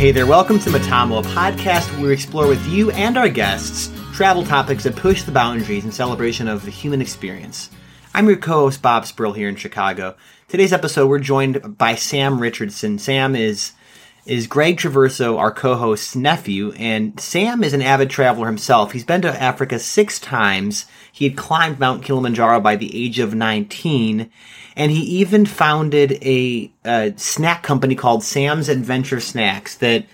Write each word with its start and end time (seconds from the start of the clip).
Hey 0.00 0.12
there, 0.12 0.26
welcome 0.26 0.58
to 0.60 0.70
Metamo, 0.70 1.22
a 1.22 1.28
podcast 1.28 1.92
where 1.92 2.06
we 2.06 2.12
explore 2.14 2.48
with 2.48 2.66
you 2.66 2.90
and 2.92 3.18
our 3.18 3.28
guests 3.28 3.92
travel 4.14 4.46
topics 4.46 4.84
that 4.84 4.96
push 4.96 5.24
the 5.24 5.30
boundaries 5.30 5.84
in 5.84 5.92
celebration 5.92 6.48
of 6.48 6.64
the 6.64 6.70
human 6.70 7.02
experience. 7.02 7.68
I'm 8.14 8.26
your 8.26 8.38
co 8.38 8.60
host, 8.60 8.80
Bob 8.80 9.04
Spurl, 9.04 9.36
here 9.36 9.46
in 9.46 9.56
Chicago. 9.56 10.16
Today's 10.48 10.72
episode, 10.72 11.06
we're 11.08 11.18
joined 11.18 11.76
by 11.76 11.96
Sam 11.96 12.40
Richardson. 12.40 12.98
Sam 12.98 13.36
is 13.36 13.72
is 14.26 14.46
Greg 14.46 14.76
Traverso, 14.76 15.38
our 15.38 15.50
co-host's 15.50 16.14
nephew, 16.14 16.72
and 16.72 17.18
Sam 17.18 17.64
is 17.64 17.72
an 17.72 17.82
avid 17.82 18.10
traveler 18.10 18.46
himself. 18.46 18.92
He's 18.92 19.04
been 19.04 19.22
to 19.22 19.42
Africa 19.42 19.78
six 19.78 20.18
times. 20.18 20.86
He 21.10 21.26
had 21.26 21.36
climbed 21.36 21.78
Mount 21.78 22.04
Kilimanjaro 22.04 22.60
by 22.60 22.76
the 22.76 22.94
age 23.04 23.18
of 23.18 23.34
19, 23.34 24.30
and 24.76 24.92
he 24.92 25.00
even 25.00 25.46
founded 25.46 26.12
a, 26.22 26.70
a 26.84 27.14
snack 27.16 27.62
company 27.62 27.94
called 27.94 28.22
Sam's 28.22 28.68
Adventure 28.68 29.20
Snacks 29.20 29.76
that 29.76 30.06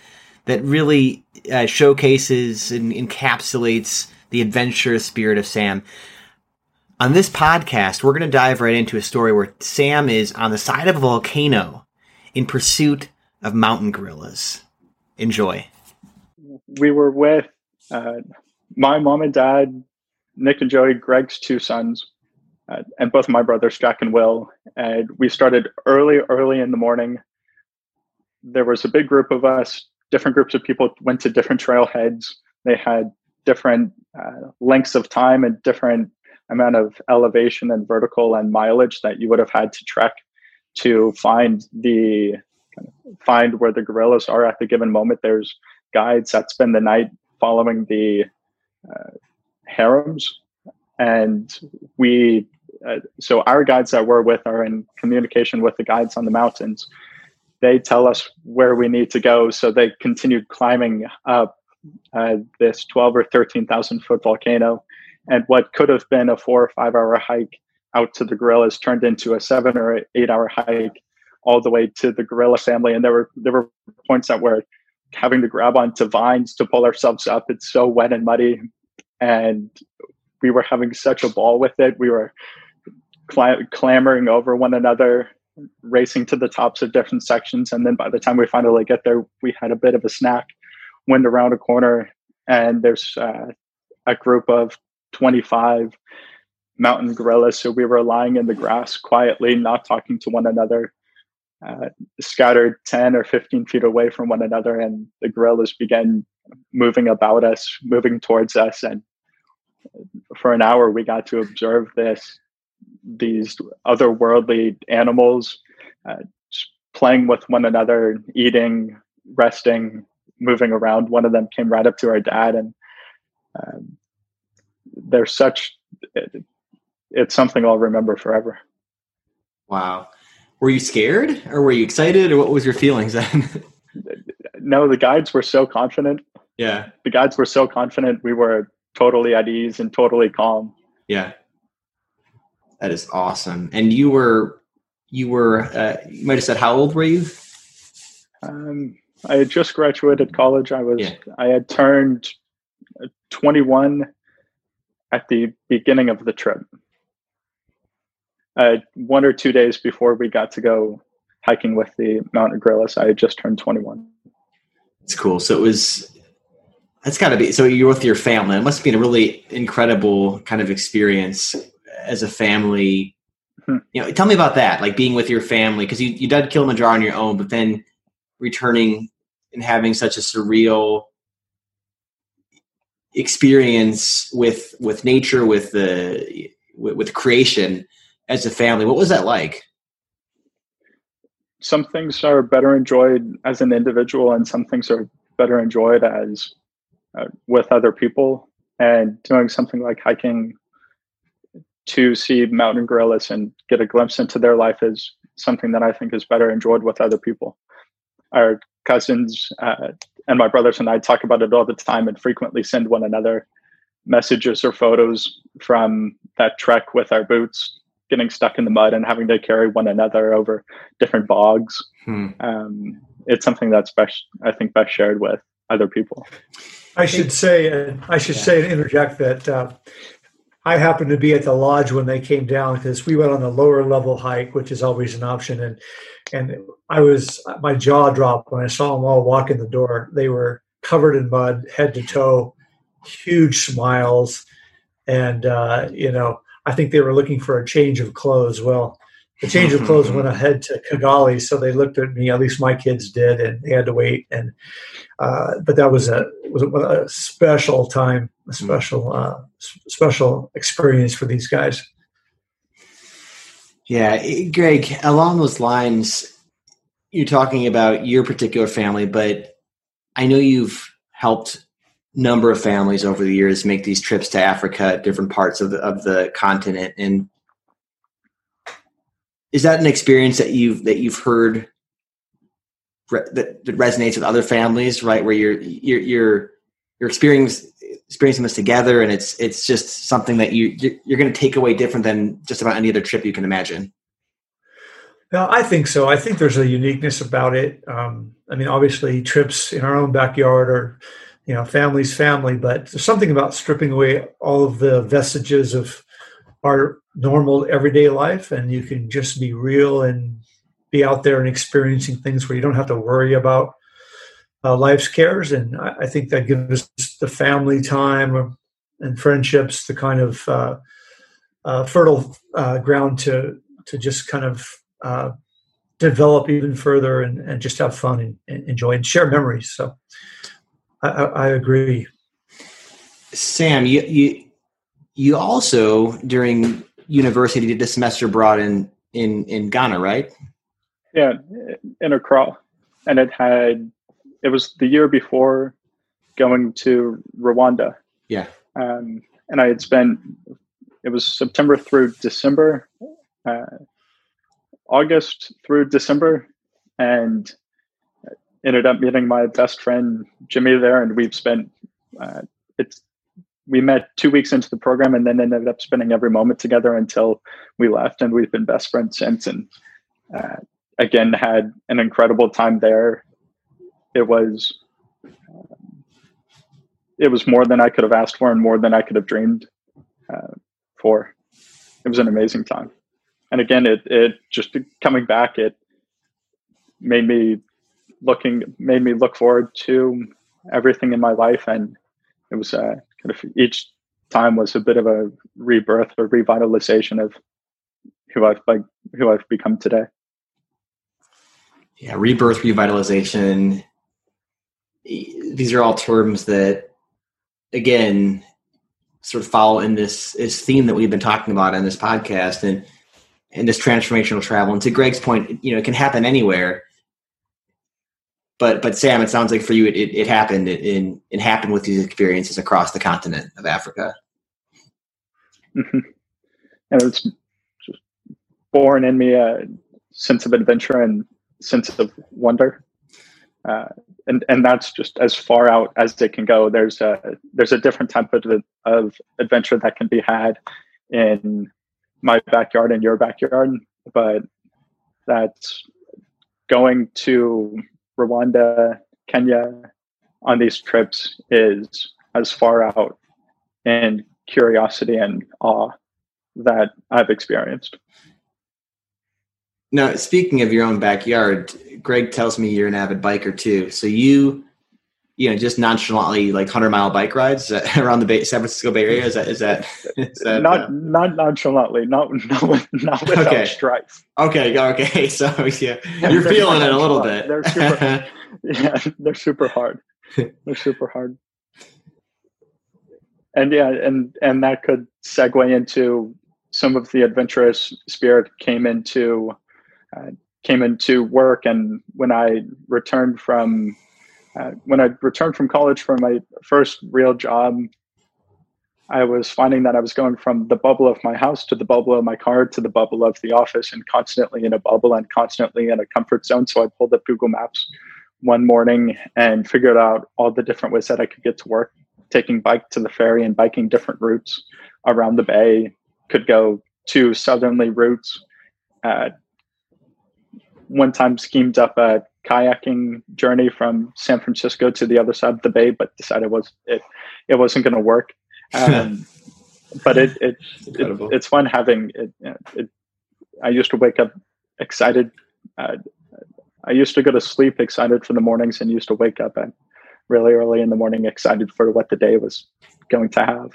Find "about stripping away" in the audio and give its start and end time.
303.31-304.27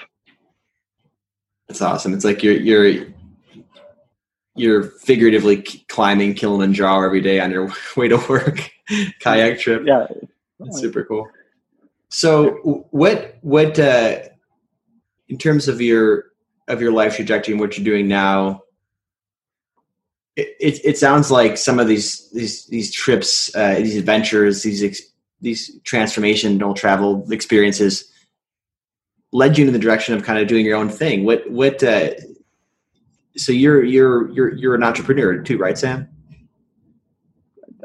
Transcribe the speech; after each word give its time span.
That's 1.67 1.81
awesome. 1.81 2.13
It's 2.13 2.25
like 2.25 2.43
you're 2.43 2.57
you're 2.57 3.05
you're 4.61 4.83
figuratively 4.83 5.63
climbing 5.89 6.35
Kilimanjaro 6.35 7.05
every 7.05 7.21
day 7.21 7.39
on 7.39 7.51
your 7.51 7.73
way 7.97 8.07
to 8.07 8.17
work, 8.29 8.71
kayak 9.19 9.59
trip. 9.59 9.83
Yeah, 9.85 10.07
that's 10.59 10.79
super 10.79 11.03
cool. 11.03 11.27
So, 12.09 12.85
what 12.91 13.37
what 13.41 13.79
uh, 13.79 14.19
in 15.29 15.37
terms 15.37 15.67
of 15.67 15.81
your 15.81 16.25
of 16.67 16.81
your 16.81 16.91
life 16.91 17.15
trajectory 17.15 17.53
and 17.53 17.59
what 17.59 17.77
you're 17.77 17.85
doing 17.85 18.07
now? 18.07 18.61
It, 20.37 20.55
it, 20.61 20.85
it 20.85 20.97
sounds 20.97 21.29
like 21.29 21.57
some 21.57 21.79
of 21.79 21.87
these 21.87 22.29
these 22.31 22.67
these 22.67 22.91
trips, 22.91 23.53
uh, 23.55 23.75
these 23.75 23.97
adventures, 23.97 24.63
these 24.63 24.83
ex- 24.83 25.01
these 25.41 25.79
transformational 25.81 26.75
travel 26.75 27.25
experiences 27.31 28.09
led 29.33 29.57
you 29.57 29.65
in 29.65 29.73
the 29.73 29.79
direction 29.79 30.13
of 30.13 30.23
kind 30.23 30.39
of 30.39 30.47
doing 30.47 30.65
your 30.65 30.77
own 30.77 30.89
thing. 30.89 31.25
What 31.25 31.49
what? 31.49 31.83
Uh, 31.83 32.11
so 33.41 33.51
you're 33.51 33.83
you're 33.83 34.29
you're 34.29 34.53
you're 34.53 34.75
an 34.75 34.83
entrepreneur 34.83 35.41
too, 35.41 35.57
right, 35.57 35.77
Sam? 35.77 36.07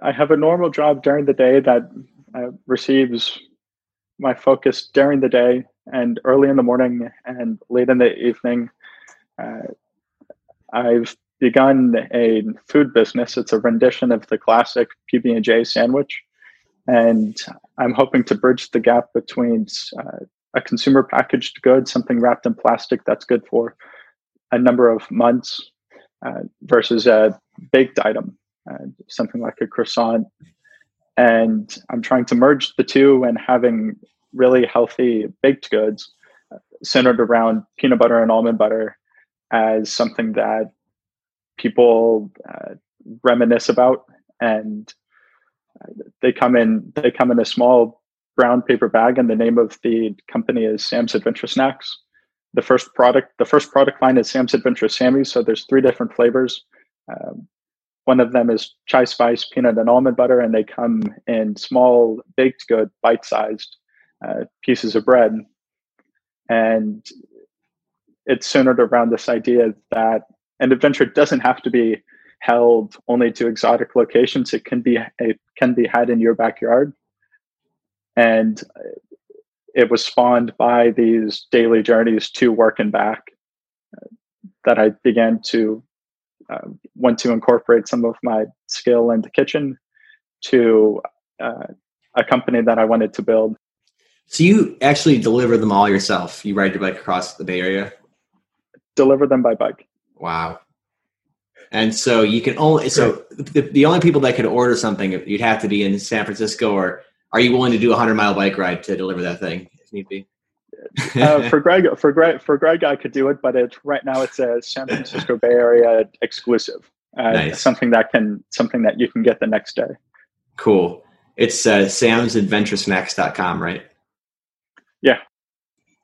I 0.03 0.13
have 0.13 0.31
a 0.31 0.37
normal 0.37 0.71
job 0.71 1.03
during 1.03 1.25
the 1.25 1.33
day 1.33 1.61
that 1.61 1.91
uh, 2.35 2.51
receives 2.67 3.39
my 4.19 4.35
focus 4.35 4.89
during 4.93 5.21
the 5.21 5.29
day 5.29 5.65
and 5.87 6.21
early 6.25 6.49
in 6.49 6.57
the 6.57 6.63
morning 6.63 7.09
and 7.25 7.59
late 7.71 7.89
in 7.89 7.99
the 7.99 8.15
evening. 8.17 8.69
Uh, 9.43 9.73
I've 10.73 11.17
begun 11.41 11.95
a 12.13 12.43
food 12.69 12.93
business. 12.93 13.37
It's 13.37 13.53
a 13.53 13.59
rendition 13.59 14.13
of 14.13 14.27
the 14.27 14.37
classic 14.37 14.89
PB 15.13 15.37
and 15.37 15.45
J 15.45 15.65
sandwich, 15.65 16.23
and 16.87 17.35
I'm 17.79 17.95
hoping 17.95 18.25
to 18.25 18.35
bridge 18.35 18.71
the 18.71 18.81
gap 18.81 19.07
between 19.15 19.67
uh, 19.99 20.25
a 20.55 20.61
consumer 20.61 21.03
packaged 21.03 21.63
good, 21.63 21.89
something 21.89 22.21
wrapped 22.21 22.45
in 22.45 22.55
plastic 22.55 23.05
that's 23.05 23.25
good 23.25 23.47
for 23.47 23.77
a 24.53 24.59
number 24.59 24.89
of 24.89 25.11
months, 25.11 25.61
uh, 26.25 26.41
versus 26.63 27.07
a 27.07 27.39
baked 27.73 27.99
item, 28.05 28.37
uh, 28.71 28.85
something 29.09 29.41
like 29.41 29.57
a 29.61 29.67
croissant. 29.67 30.27
And 31.17 31.77
I'm 31.91 32.03
trying 32.03 32.27
to 32.27 32.35
merge 32.35 32.75
the 32.77 32.85
two 32.85 33.25
and 33.25 33.39
having 33.39 33.97
really 34.33 34.67
healthy 34.67 35.27
baked 35.43 35.71
goods 35.71 36.13
uh, 36.55 36.59
centered 36.83 37.21
around 37.21 37.63
peanut 37.79 37.99
butter 37.99 38.23
and 38.23 38.31
almond 38.31 38.59
butter 38.59 38.97
as 39.53 39.91
something 39.91 40.33
that 40.33 40.71
people 41.59 42.31
uh, 42.49 42.75
reminisce 43.23 43.69
about 43.69 44.05
and 44.41 44.93
uh, 45.81 45.93
they 46.21 46.33
come 46.33 46.57
in 46.57 46.93
they 46.97 47.11
come 47.11 47.31
in 47.31 47.39
a 47.39 47.45
small 47.45 48.03
brown 48.37 48.61
paper 48.61 48.89
bag 48.89 49.17
and 49.19 49.31
the 49.31 49.37
name 49.37 49.59
of 49.59 49.79
the 49.83 50.15
company 50.31 50.65
is 50.65 50.85
sam's 50.85 51.15
adventure 51.15 51.47
snacks 51.47 51.99
the 52.57 52.63
first 52.63 52.93
product 52.95 53.33
the 53.39 53.45
first 53.45 53.71
product 53.71 54.03
line 54.03 54.19
is 54.19 54.31
sam's 54.31 54.55
adventure 54.55 54.89
sammy 54.89 55.25
so 55.25 55.43
there's 55.43 55.65
three 55.67 55.81
different 55.81 56.13
flavors. 56.15 56.65
Um, 57.09 57.47
one 58.07 58.21
of 58.21 58.33
them 58.33 58.51
is 58.51 58.75
chai 58.87 59.05
spice 59.05 59.45
peanut 59.45 59.79
and 59.79 59.89
almond 59.89 60.17
butter 60.17 60.41
and 60.41 60.55
they 60.55 60.65
come 60.65 61.03
in 61.27 61.57
small 61.57 62.21
baked 62.37 62.65
good 62.69 62.91
bite-sized 63.03 63.77
uh, 64.27 64.45
pieces 64.63 64.97
of 64.97 65.05
bread. 65.05 65.33
And 66.49 67.05
it's 68.25 68.47
centered 68.47 68.81
around 68.81 69.11
this 69.11 69.29
idea 69.29 69.75
that 69.91 70.23
an 70.61 70.73
adventure 70.73 71.05
doesn't 71.05 71.41
have 71.41 71.63
to 71.63 71.71
be 71.71 72.03
held 72.41 72.97
only 73.09 73.33
to 73.33 73.47
exotic 73.47 73.95
locations. 73.97 74.55
It 74.55 74.65
can 74.65 74.81
be 74.81 74.99
it 75.19 75.41
can 75.57 75.75
be 75.75 75.87
had 75.87 76.11
in 76.11 76.21
your 76.21 76.35
backyard, 76.35 76.93
and 78.17 78.63
it 79.77 79.91
was 79.91 80.05
spawned 80.05 80.57
by 80.57 80.91
these 80.91 81.47
daily 81.53 81.83
journeys 81.83 82.31
to 82.31 82.51
work 82.51 82.81
and 82.81 82.91
back 82.91 83.25
uh, 83.97 84.07
that 84.65 84.79
I 84.79 84.89
began 85.05 85.41
to 85.51 85.83
uh, 86.51 86.69
want 86.95 87.19
to 87.19 87.31
incorporate 87.31 87.87
some 87.87 88.05
of 88.05 88.17
my 88.23 88.47
skill 88.69 89.11
in 89.11 89.21
the 89.21 89.31
kitchen 89.31 89.77
to 90.47 91.03
uh, 91.43 91.67
a 92.17 92.25
company 92.25 92.63
that 92.63 92.79
I 92.79 92.87
wanted 92.87 93.13
to 93.15 93.23
build. 93.23 93.57
So 94.29 94.45
you 94.45 94.77
actually 94.81 95.19
deliver 95.19 95.59
them 95.59 95.71
all 95.71 95.89
yourself. 95.89 96.45
You 96.45 96.55
ride 96.55 96.73
your 96.73 96.81
bike 96.81 96.97
across 96.97 97.35
the 97.35 97.45
Bay 97.45 97.61
Area. 97.61 97.93
Deliver 98.97 99.27
them 99.27 99.43
by 99.43 99.55
bike. 99.55 99.87
Wow. 100.17 100.61
And 101.71 101.95
so 101.95 102.23
you 102.23 102.41
can 102.41 102.57
only 102.57 102.89
so 102.89 103.25
the, 103.31 103.61
the 103.61 103.85
only 103.85 104.01
people 104.01 104.21
that 104.23 104.37
could 104.37 104.47
order 104.47 104.75
something 104.75 105.13
you'd 105.13 105.41
have 105.41 105.61
to 105.63 105.69
be 105.69 105.85
in 105.85 105.99
San 105.99 106.25
Francisco 106.25 106.73
or 106.73 107.03
are 107.33 107.41
you 107.41 107.53
willing 107.53 107.73
to 107.73 107.79
do 107.79 107.93
a 107.93 107.97
hundred 107.97 108.15
mile 108.15 108.35
bike 108.35 108.59
ride 108.59 108.83
to 108.85 108.97
deliver 108.97 109.23
that 109.23 109.41
thing 109.41 109.69
if 109.81 109.93
need 109.93 110.09
be? 110.09 110.27
uh, 111.17 111.49
for 111.49 111.61
Greg, 111.61 111.87
for 111.99 112.13
Greg, 112.13 112.41
for 112.41 112.57
Greg, 112.57 112.85
I 112.85 112.97
could 112.97 113.13
do 113.13 113.29
it, 113.29 113.41
but 113.43 113.57
it's 113.57 113.79
right 113.85 114.05
now 114.05 114.23
it's 114.23 114.39
a 114.39 114.61
San 114.63 114.87
Francisco 114.87 115.37
Bay 115.37 115.49
Area 115.49 116.09
exclusive. 116.23 116.91
Uh, 117.17 117.33
nice. 117.33 117.61
Something 117.61 117.91
that 117.91 118.11
can 118.11 118.45
something 118.51 118.83
that 118.83 119.01
you 119.01 119.09
can 119.09 119.23
get 119.23 119.41
the 119.41 119.47
next 119.47 119.77
day. 119.77 119.95
Cool. 120.57 121.05
It's 121.37 121.67
uh, 121.67 121.81
samsadventuresnacks.com, 121.81 123.63
right? 123.63 123.85
Yeah. 125.03 125.19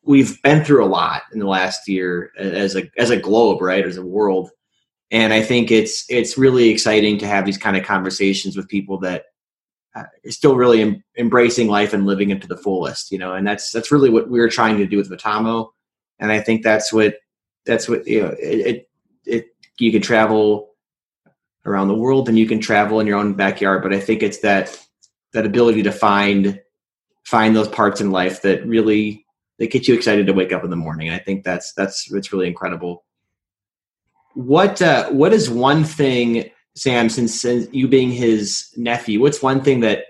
We've 0.04 0.40
been 0.42 0.64
through 0.64 0.84
a 0.84 0.86
lot 0.86 1.22
in 1.32 1.38
the 1.38 1.46
last 1.46 1.88
year 1.88 2.32
as 2.38 2.76
a 2.76 2.90
as 2.96 3.10
a 3.10 3.16
globe, 3.16 3.60
right? 3.60 3.86
As 3.86 3.98
a 3.98 4.04
world 4.04 4.50
and 5.12 5.34
I 5.34 5.42
think 5.42 5.70
it's 5.70 6.06
it's 6.08 6.38
really 6.38 6.70
exciting 6.70 7.18
to 7.18 7.26
have 7.26 7.44
these 7.44 7.58
kind 7.58 7.76
of 7.76 7.84
conversations 7.84 8.56
with 8.56 8.66
people 8.66 8.98
that 9.00 9.26
still 10.28 10.56
really 10.56 10.82
em- 10.82 11.04
embracing 11.18 11.68
life 11.68 11.92
and 11.92 12.06
living 12.06 12.30
it 12.30 12.40
to 12.42 12.48
the 12.48 12.56
fullest, 12.56 13.12
you 13.12 13.18
know. 13.18 13.34
And 13.34 13.46
that's 13.46 13.70
that's 13.70 13.92
really 13.92 14.10
what 14.10 14.28
we 14.28 14.40
are 14.40 14.48
trying 14.48 14.78
to 14.78 14.86
do 14.86 14.96
with 14.96 15.10
Metamo, 15.10 15.68
and 16.18 16.32
I 16.32 16.40
think 16.40 16.62
that's 16.62 16.92
what 16.92 17.16
that's 17.66 17.88
what 17.88 18.06
you 18.06 18.22
know. 18.22 18.34
It, 18.38 18.66
it, 18.66 18.90
it 19.24 19.46
you 19.78 19.92
can 19.92 20.02
travel 20.02 20.70
around 21.64 21.88
the 21.88 21.94
world 21.94 22.28
and 22.28 22.38
you 22.38 22.46
can 22.46 22.60
travel 22.60 22.98
in 23.00 23.06
your 23.06 23.18
own 23.18 23.34
backyard, 23.34 23.82
but 23.82 23.94
I 23.94 24.00
think 24.00 24.22
it's 24.22 24.38
that 24.38 24.78
that 25.32 25.46
ability 25.46 25.82
to 25.84 25.92
find 25.92 26.60
find 27.24 27.54
those 27.54 27.68
parts 27.68 28.00
in 28.00 28.10
life 28.10 28.42
that 28.42 28.66
really 28.66 29.24
that 29.58 29.70
get 29.70 29.86
you 29.86 29.94
excited 29.94 30.26
to 30.26 30.32
wake 30.32 30.52
up 30.52 30.64
in 30.64 30.70
the 30.70 30.76
morning. 30.76 31.08
And 31.08 31.16
I 31.16 31.22
think 31.22 31.44
that's 31.44 31.72
that's 31.74 32.10
it's 32.12 32.32
really 32.32 32.48
incredible 32.48 33.04
what 34.34 34.80
uh, 34.80 35.10
what 35.10 35.32
is 35.32 35.50
one 35.50 35.84
thing, 35.84 36.50
Sam, 36.74 37.08
since, 37.08 37.38
since 37.40 37.68
you 37.72 37.86
being 37.86 38.10
his 38.10 38.72
nephew, 38.76 39.20
what's 39.20 39.42
one 39.42 39.62
thing 39.62 39.80
that 39.80 40.04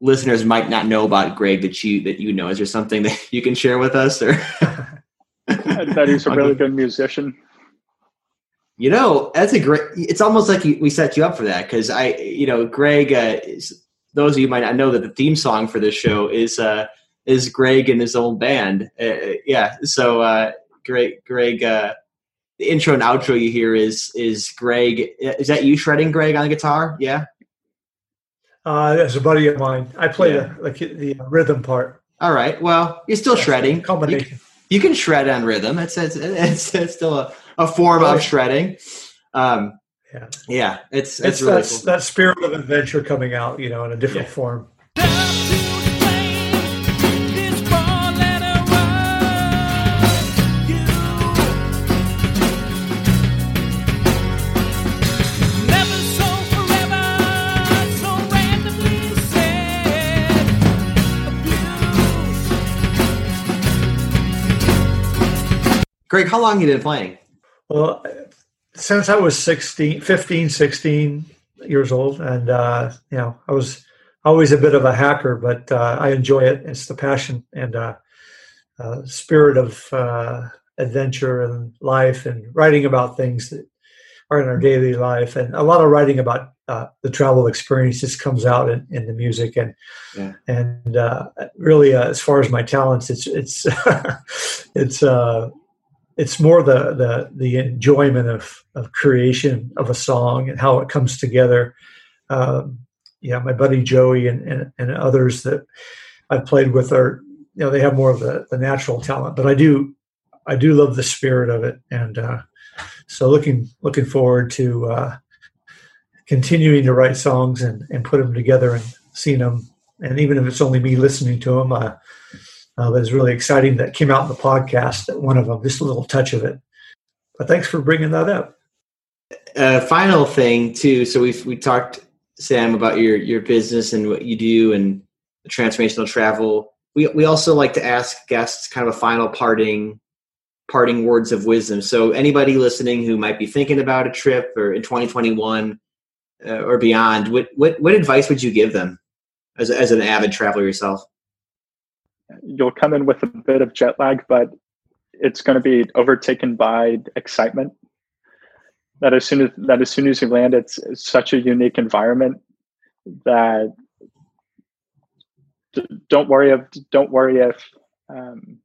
listeners 0.00 0.44
might 0.44 0.68
not 0.68 0.86
know 0.86 1.04
about 1.04 1.36
Greg 1.36 1.62
that 1.62 1.82
you 1.82 2.02
that 2.02 2.20
you 2.20 2.32
know? 2.32 2.48
Is 2.48 2.58
there 2.58 2.66
something 2.66 3.02
that 3.04 3.32
you 3.32 3.42
can 3.42 3.54
share 3.54 3.78
with 3.78 3.94
us, 3.94 4.20
or 4.20 4.32
that 5.46 6.04
he's 6.08 6.26
a 6.26 6.30
really 6.34 6.54
good 6.54 6.74
musician? 6.74 7.36
You 8.78 8.90
know, 8.90 9.30
that's 9.34 9.52
a 9.52 9.60
great. 9.60 9.82
It's 9.96 10.20
almost 10.20 10.48
like 10.48 10.64
we 10.64 10.90
set 10.90 11.16
you 11.16 11.24
up 11.24 11.36
for 11.36 11.44
that 11.44 11.64
because 11.64 11.88
I, 11.88 12.08
you 12.08 12.46
know, 12.46 12.66
Greg. 12.66 13.12
Uh, 13.12 13.40
is, 13.44 13.78
those 14.14 14.32
of 14.32 14.38
you 14.38 14.48
might 14.48 14.60
not 14.60 14.76
know 14.76 14.90
that 14.90 15.02
the 15.02 15.08
theme 15.08 15.36
song 15.36 15.66
for 15.66 15.78
this 15.78 15.94
show 15.94 16.28
is 16.28 16.58
uh, 16.58 16.86
is 17.24 17.48
Greg 17.48 17.88
and 17.88 18.00
his 18.00 18.16
old 18.16 18.38
band. 18.40 18.90
Uh, 19.00 19.34
yeah, 19.46 19.76
so 19.82 20.20
uh, 20.20 20.52
Greg, 20.84 21.24
Greg. 21.24 21.62
Uh, 21.62 21.94
the 22.62 22.70
intro 22.70 22.94
and 22.94 23.02
outro 23.02 23.38
you 23.38 23.50
hear 23.50 23.74
is 23.74 24.12
is 24.14 24.50
Greg. 24.50 25.10
Is 25.18 25.48
that 25.48 25.64
you 25.64 25.76
shredding, 25.76 26.12
Greg, 26.12 26.36
on 26.36 26.44
the 26.44 26.48
guitar? 26.48 26.96
Yeah. 27.00 27.24
Uh, 28.64 28.94
that's 28.94 29.16
a 29.16 29.20
buddy 29.20 29.48
of 29.48 29.58
mine. 29.58 29.90
I 29.98 30.06
play 30.06 30.34
yeah. 30.34 30.54
the, 30.60 30.70
the, 30.70 31.12
the 31.14 31.24
rhythm 31.28 31.62
part. 31.62 32.00
All 32.20 32.32
right. 32.32 32.62
Well, 32.62 33.02
you're 33.08 33.16
still 33.16 33.34
shredding. 33.34 33.82
Combination. 33.82 34.38
You, 34.68 34.76
you, 34.76 34.80
can 34.80 34.94
shred 34.94 35.28
on 35.28 35.44
rhythm. 35.44 35.80
It's 35.80 35.98
it's, 35.98 36.14
it's, 36.14 36.72
it's 36.72 36.94
still 36.94 37.18
a, 37.18 37.34
a 37.58 37.66
form 37.66 38.04
of 38.04 38.22
shredding. 38.22 38.76
Um, 39.34 39.80
yeah. 40.14 40.28
Yeah. 40.48 40.78
It's 40.92 41.18
it's, 41.18 41.40
it's 41.40 41.42
really 41.42 41.62
cool. 41.62 41.78
that 41.86 42.04
spirit 42.04 42.44
of 42.44 42.52
adventure 42.52 43.02
coming 43.02 43.34
out, 43.34 43.58
you 43.58 43.70
know, 43.70 43.84
in 43.84 43.90
a 43.90 43.96
different 43.96 44.28
yeah. 44.28 44.34
form. 44.34 44.68
Greg, 66.12 66.28
how 66.28 66.38
long 66.38 66.60
you 66.60 66.66
been 66.66 66.82
playing? 66.82 67.16
Well, 67.70 68.04
since 68.74 69.08
I 69.08 69.16
was 69.16 69.38
16, 69.38 70.02
15, 70.02 70.50
16 70.50 71.24
years 71.64 71.90
old. 71.90 72.20
And, 72.20 72.50
uh, 72.50 72.92
you 73.10 73.16
know, 73.16 73.40
I 73.48 73.52
was 73.52 73.82
always 74.22 74.52
a 74.52 74.58
bit 74.58 74.74
of 74.74 74.84
a 74.84 74.94
hacker, 74.94 75.36
but 75.36 75.72
uh, 75.72 75.96
I 75.98 76.10
enjoy 76.10 76.40
it. 76.40 76.66
It's 76.66 76.84
the 76.84 76.94
passion 76.94 77.46
and 77.54 77.74
uh, 77.74 77.96
uh 78.78 79.06
spirit 79.06 79.56
of 79.56 79.90
uh, 79.90 80.48
adventure 80.76 81.40
and 81.44 81.74
life 81.80 82.26
and 82.26 82.44
writing 82.54 82.84
about 82.84 83.16
things 83.16 83.48
that 83.48 83.66
are 84.30 84.38
in 84.38 84.48
our 84.48 84.58
daily 84.58 84.92
life. 84.92 85.34
And 85.34 85.54
a 85.54 85.62
lot 85.62 85.80
of 85.80 85.90
writing 85.90 86.18
about 86.18 86.52
uh, 86.68 86.88
the 87.00 87.08
travel 87.08 87.46
experiences 87.46 88.16
comes 88.16 88.44
out 88.44 88.68
in, 88.68 88.86
in 88.90 89.06
the 89.06 89.14
music. 89.14 89.56
And, 89.56 89.74
yeah. 90.14 90.34
and 90.46 90.94
really, 91.56 91.94
as 91.94 92.20
far 92.20 92.40
as 92.40 92.50
my 92.50 92.62
talents, 92.62 93.08
it's, 93.08 93.26
it's, 93.26 93.64
it's, 94.74 95.02
it's 96.16 96.40
more 96.40 96.62
the 96.62 96.94
the 96.94 97.30
the 97.34 97.56
enjoyment 97.58 98.28
of 98.28 98.64
of 98.74 98.92
creation 98.92 99.70
of 99.76 99.90
a 99.90 99.94
song 99.94 100.48
and 100.48 100.60
how 100.60 100.78
it 100.80 100.88
comes 100.88 101.18
together. 101.18 101.74
Um, 102.30 102.78
yeah, 103.20 103.38
my 103.38 103.52
buddy 103.52 103.82
Joey 103.82 104.26
and, 104.26 104.42
and, 104.42 104.72
and 104.78 104.90
others 104.90 105.44
that 105.44 105.64
I've 106.30 106.46
played 106.46 106.72
with 106.72 106.92
are 106.92 107.22
you 107.54 107.64
know 107.64 107.70
they 107.70 107.80
have 107.80 107.94
more 107.94 108.10
of 108.10 108.20
the, 108.20 108.46
the 108.50 108.58
natural 108.58 109.00
talent, 109.00 109.36
but 109.36 109.46
I 109.46 109.54
do 109.54 109.94
I 110.46 110.56
do 110.56 110.74
love 110.74 110.96
the 110.96 111.02
spirit 111.02 111.50
of 111.50 111.64
it, 111.64 111.80
and 111.90 112.18
uh, 112.18 112.42
so 113.06 113.28
looking 113.28 113.68
looking 113.82 114.04
forward 114.04 114.50
to 114.52 114.90
uh, 114.90 115.16
continuing 116.26 116.84
to 116.84 116.92
write 116.92 117.16
songs 117.16 117.62
and 117.62 117.84
and 117.90 118.04
put 118.04 118.18
them 118.18 118.34
together 118.34 118.74
and 118.74 118.84
seeing 119.12 119.38
them 119.38 119.68
and 120.02 120.18
even 120.18 120.36
if 120.36 120.46
it's 120.46 120.60
only 120.60 120.80
me 120.80 120.96
listening 120.96 121.38
to 121.40 121.54
them, 121.54 121.72
uh, 121.72 121.92
uh, 122.78 122.90
that 122.90 123.00
is 123.00 123.12
really 123.12 123.32
exciting. 123.32 123.76
That 123.76 123.94
came 123.94 124.10
out 124.10 124.22
in 124.22 124.28
the 124.28 124.34
podcast. 124.34 125.06
that 125.06 125.20
One 125.20 125.36
of 125.36 125.46
them, 125.46 125.62
just 125.62 125.80
a 125.80 125.84
little 125.84 126.04
touch 126.04 126.32
of 126.32 126.44
it. 126.44 126.58
But 127.38 127.48
thanks 127.48 127.68
for 127.68 127.80
bringing 127.80 128.10
that 128.12 128.28
up. 128.28 128.58
Uh, 129.56 129.80
final 129.80 130.24
thing 130.24 130.72
too. 130.72 131.04
So 131.04 131.20
we've 131.20 131.44
we 131.44 131.56
talked 131.56 132.00
Sam 132.38 132.74
about 132.74 132.98
your 132.98 133.16
your 133.16 133.40
business 133.40 133.92
and 133.92 134.08
what 134.08 134.24
you 134.24 134.36
do 134.36 134.72
and 134.72 135.02
transformational 135.48 136.06
travel. 136.06 136.72
We 136.94 137.08
we 137.08 137.24
also 137.24 137.54
like 137.54 137.72
to 137.74 137.84
ask 137.84 138.16
guests 138.28 138.68
kind 138.68 138.86
of 138.86 138.94
a 138.94 138.98
final 138.98 139.28
parting 139.28 140.00
parting 140.70 141.04
words 141.04 141.32
of 141.32 141.44
wisdom. 141.44 141.82
So 141.82 142.12
anybody 142.12 142.56
listening 142.56 143.04
who 143.04 143.18
might 143.18 143.38
be 143.38 143.46
thinking 143.46 143.80
about 143.80 144.06
a 144.06 144.10
trip 144.10 144.52
or 144.56 144.72
in 144.72 144.82
2021 144.82 145.78
uh, 146.46 146.50
or 146.50 146.78
beyond, 146.78 147.28
what 147.28 147.48
what 147.56 147.80
what 147.80 147.94
advice 147.94 148.28
would 148.28 148.42
you 148.42 148.50
give 148.50 148.72
them 148.72 148.98
as 149.58 149.70
as 149.70 149.90
an 149.90 150.00
avid 150.00 150.32
traveler 150.32 150.64
yourself? 150.64 151.02
You'll 152.42 152.72
come 152.72 152.94
in 152.94 153.06
with 153.06 153.22
a 153.22 153.26
bit 153.26 153.62
of 153.62 153.74
jet 153.74 153.96
lag, 153.98 154.24
but 154.28 154.50
it's 155.12 155.42
going 155.42 155.54
to 155.54 155.60
be 155.60 155.88
overtaken 155.94 156.56
by 156.56 156.98
excitement 157.16 157.72
that 159.00 159.12
as 159.12 159.24
soon 159.24 159.42
as 159.42 159.50
that 159.56 159.82
as 159.82 159.90
soon 159.90 160.06
as 160.08 160.22
you 160.22 160.28
land, 160.28 160.54
it's, 160.54 160.78
it's 160.78 161.04
such 161.04 161.32
a 161.32 161.40
unique 161.40 161.76
environment 161.76 162.40
that 163.24 163.74
don't 166.08 166.28
worry 166.28 166.50
if 166.50 166.60
don't 166.90 167.10
worry 167.10 167.38
if 167.38 167.68
um, 168.08 168.58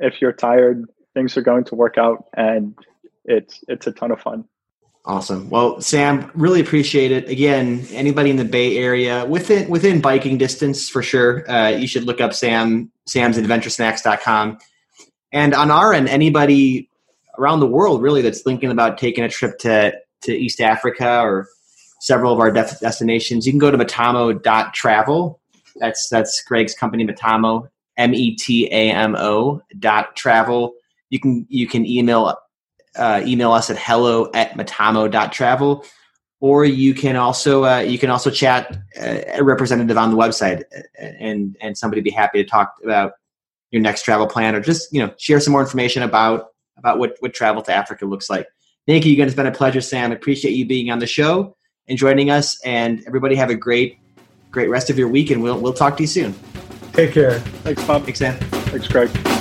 if 0.00 0.20
you're 0.20 0.32
tired, 0.32 0.84
things 1.14 1.36
are 1.36 1.42
going 1.42 1.64
to 1.64 1.74
work 1.74 1.96
out, 1.96 2.24
and 2.36 2.76
it's 3.24 3.62
it's 3.68 3.86
a 3.86 3.92
ton 3.92 4.10
of 4.10 4.20
fun. 4.20 4.44
Awesome. 5.08 5.48
Well, 5.48 5.80
Sam, 5.80 6.30
really 6.34 6.60
appreciate 6.60 7.12
it. 7.12 7.30
Again, 7.30 7.86
anybody 7.92 8.28
in 8.28 8.36
the 8.36 8.44
Bay 8.44 8.76
Area 8.76 9.24
within 9.24 9.66
within 9.70 10.02
biking 10.02 10.36
distance 10.36 10.90
for 10.90 11.02
sure, 11.02 11.50
uh, 11.50 11.70
you 11.70 11.86
should 11.86 12.04
look 12.04 12.20
up 12.20 12.34
Sam 12.34 12.92
Sam's 13.06 13.38
Adventuresnacks.com. 13.38 14.58
And 15.32 15.54
on 15.54 15.70
our 15.70 15.94
end, 15.94 16.10
anybody 16.10 16.90
around 17.38 17.60
the 17.60 17.66
world 17.66 18.02
really 18.02 18.20
that's 18.20 18.42
thinking 18.42 18.70
about 18.70 18.98
taking 18.98 19.24
a 19.24 19.30
trip 19.30 19.58
to 19.60 19.94
to 20.24 20.32
East 20.32 20.60
Africa 20.60 21.20
or 21.20 21.48
several 22.00 22.34
of 22.34 22.38
our 22.38 22.50
def- 22.50 22.78
destinations, 22.78 23.46
you 23.46 23.52
can 23.52 23.58
go 23.58 23.70
to 23.70 23.78
metamo.travel. 23.78 25.40
That's 25.76 26.06
that's 26.10 26.42
Greg's 26.42 26.74
company, 26.74 27.06
Metamo, 27.06 27.66
M 27.96 28.12
E 28.12 28.36
T 28.36 28.66
A 28.66 28.90
M 28.90 29.16
O 29.16 29.62
dot 29.78 30.16
travel. 30.16 30.74
You 31.08 31.18
can 31.18 31.46
you 31.48 31.66
can 31.66 31.86
email 31.86 32.36
uh, 32.98 33.22
email 33.24 33.52
us 33.52 33.70
at 33.70 33.78
hello 33.78 34.30
at 34.34 34.52
metamo.travel 34.52 35.84
or 36.40 36.64
you 36.64 36.94
can 36.94 37.16
also 37.16 37.64
uh, 37.64 37.78
you 37.78 37.98
can 37.98 38.10
also 38.10 38.30
chat 38.30 38.76
uh, 39.00 39.20
a 39.34 39.42
representative 39.42 39.96
on 39.96 40.10
the 40.10 40.16
website 40.16 40.62
and 40.98 41.56
and 41.60 41.76
somebody 41.76 42.00
be 42.00 42.10
happy 42.10 42.42
to 42.42 42.48
talk 42.48 42.74
about 42.84 43.12
your 43.70 43.82
next 43.82 44.02
travel 44.02 44.26
plan 44.26 44.54
or 44.54 44.60
just 44.60 44.92
you 44.92 45.00
know 45.00 45.12
share 45.18 45.40
some 45.40 45.52
more 45.52 45.62
information 45.62 46.02
about 46.02 46.48
about 46.78 46.98
what, 46.98 47.16
what 47.20 47.34
travel 47.34 47.62
to 47.62 47.72
Africa 47.72 48.06
looks 48.06 48.30
like. 48.30 48.46
Thank 48.86 49.04
you 49.04 49.12
again. 49.12 49.26
It's 49.26 49.36
been 49.36 49.46
a 49.46 49.52
pleasure, 49.52 49.80
Sam. 49.80 50.12
Appreciate 50.12 50.52
you 50.52 50.64
being 50.64 50.90
on 50.90 50.98
the 50.98 51.06
show 51.06 51.56
and 51.88 51.98
joining 51.98 52.30
us. 52.30 52.58
And 52.64 53.02
everybody 53.06 53.34
have 53.34 53.50
a 53.50 53.54
great, 53.54 53.98
great 54.50 54.70
rest 54.70 54.88
of 54.88 54.98
your 54.98 55.08
week. 55.08 55.30
And 55.30 55.42
we'll, 55.42 55.60
we'll 55.60 55.74
talk 55.74 55.96
to 55.98 56.02
you 56.02 56.06
soon. 56.06 56.34
Take 56.92 57.12
care. 57.12 57.40
Thanks, 57.40 57.84
Bob. 57.84 58.04
Thanks, 58.04 58.20
Sam. 58.20 58.36
Thanks, 58.36 58.88
Greg. 58.88 59.37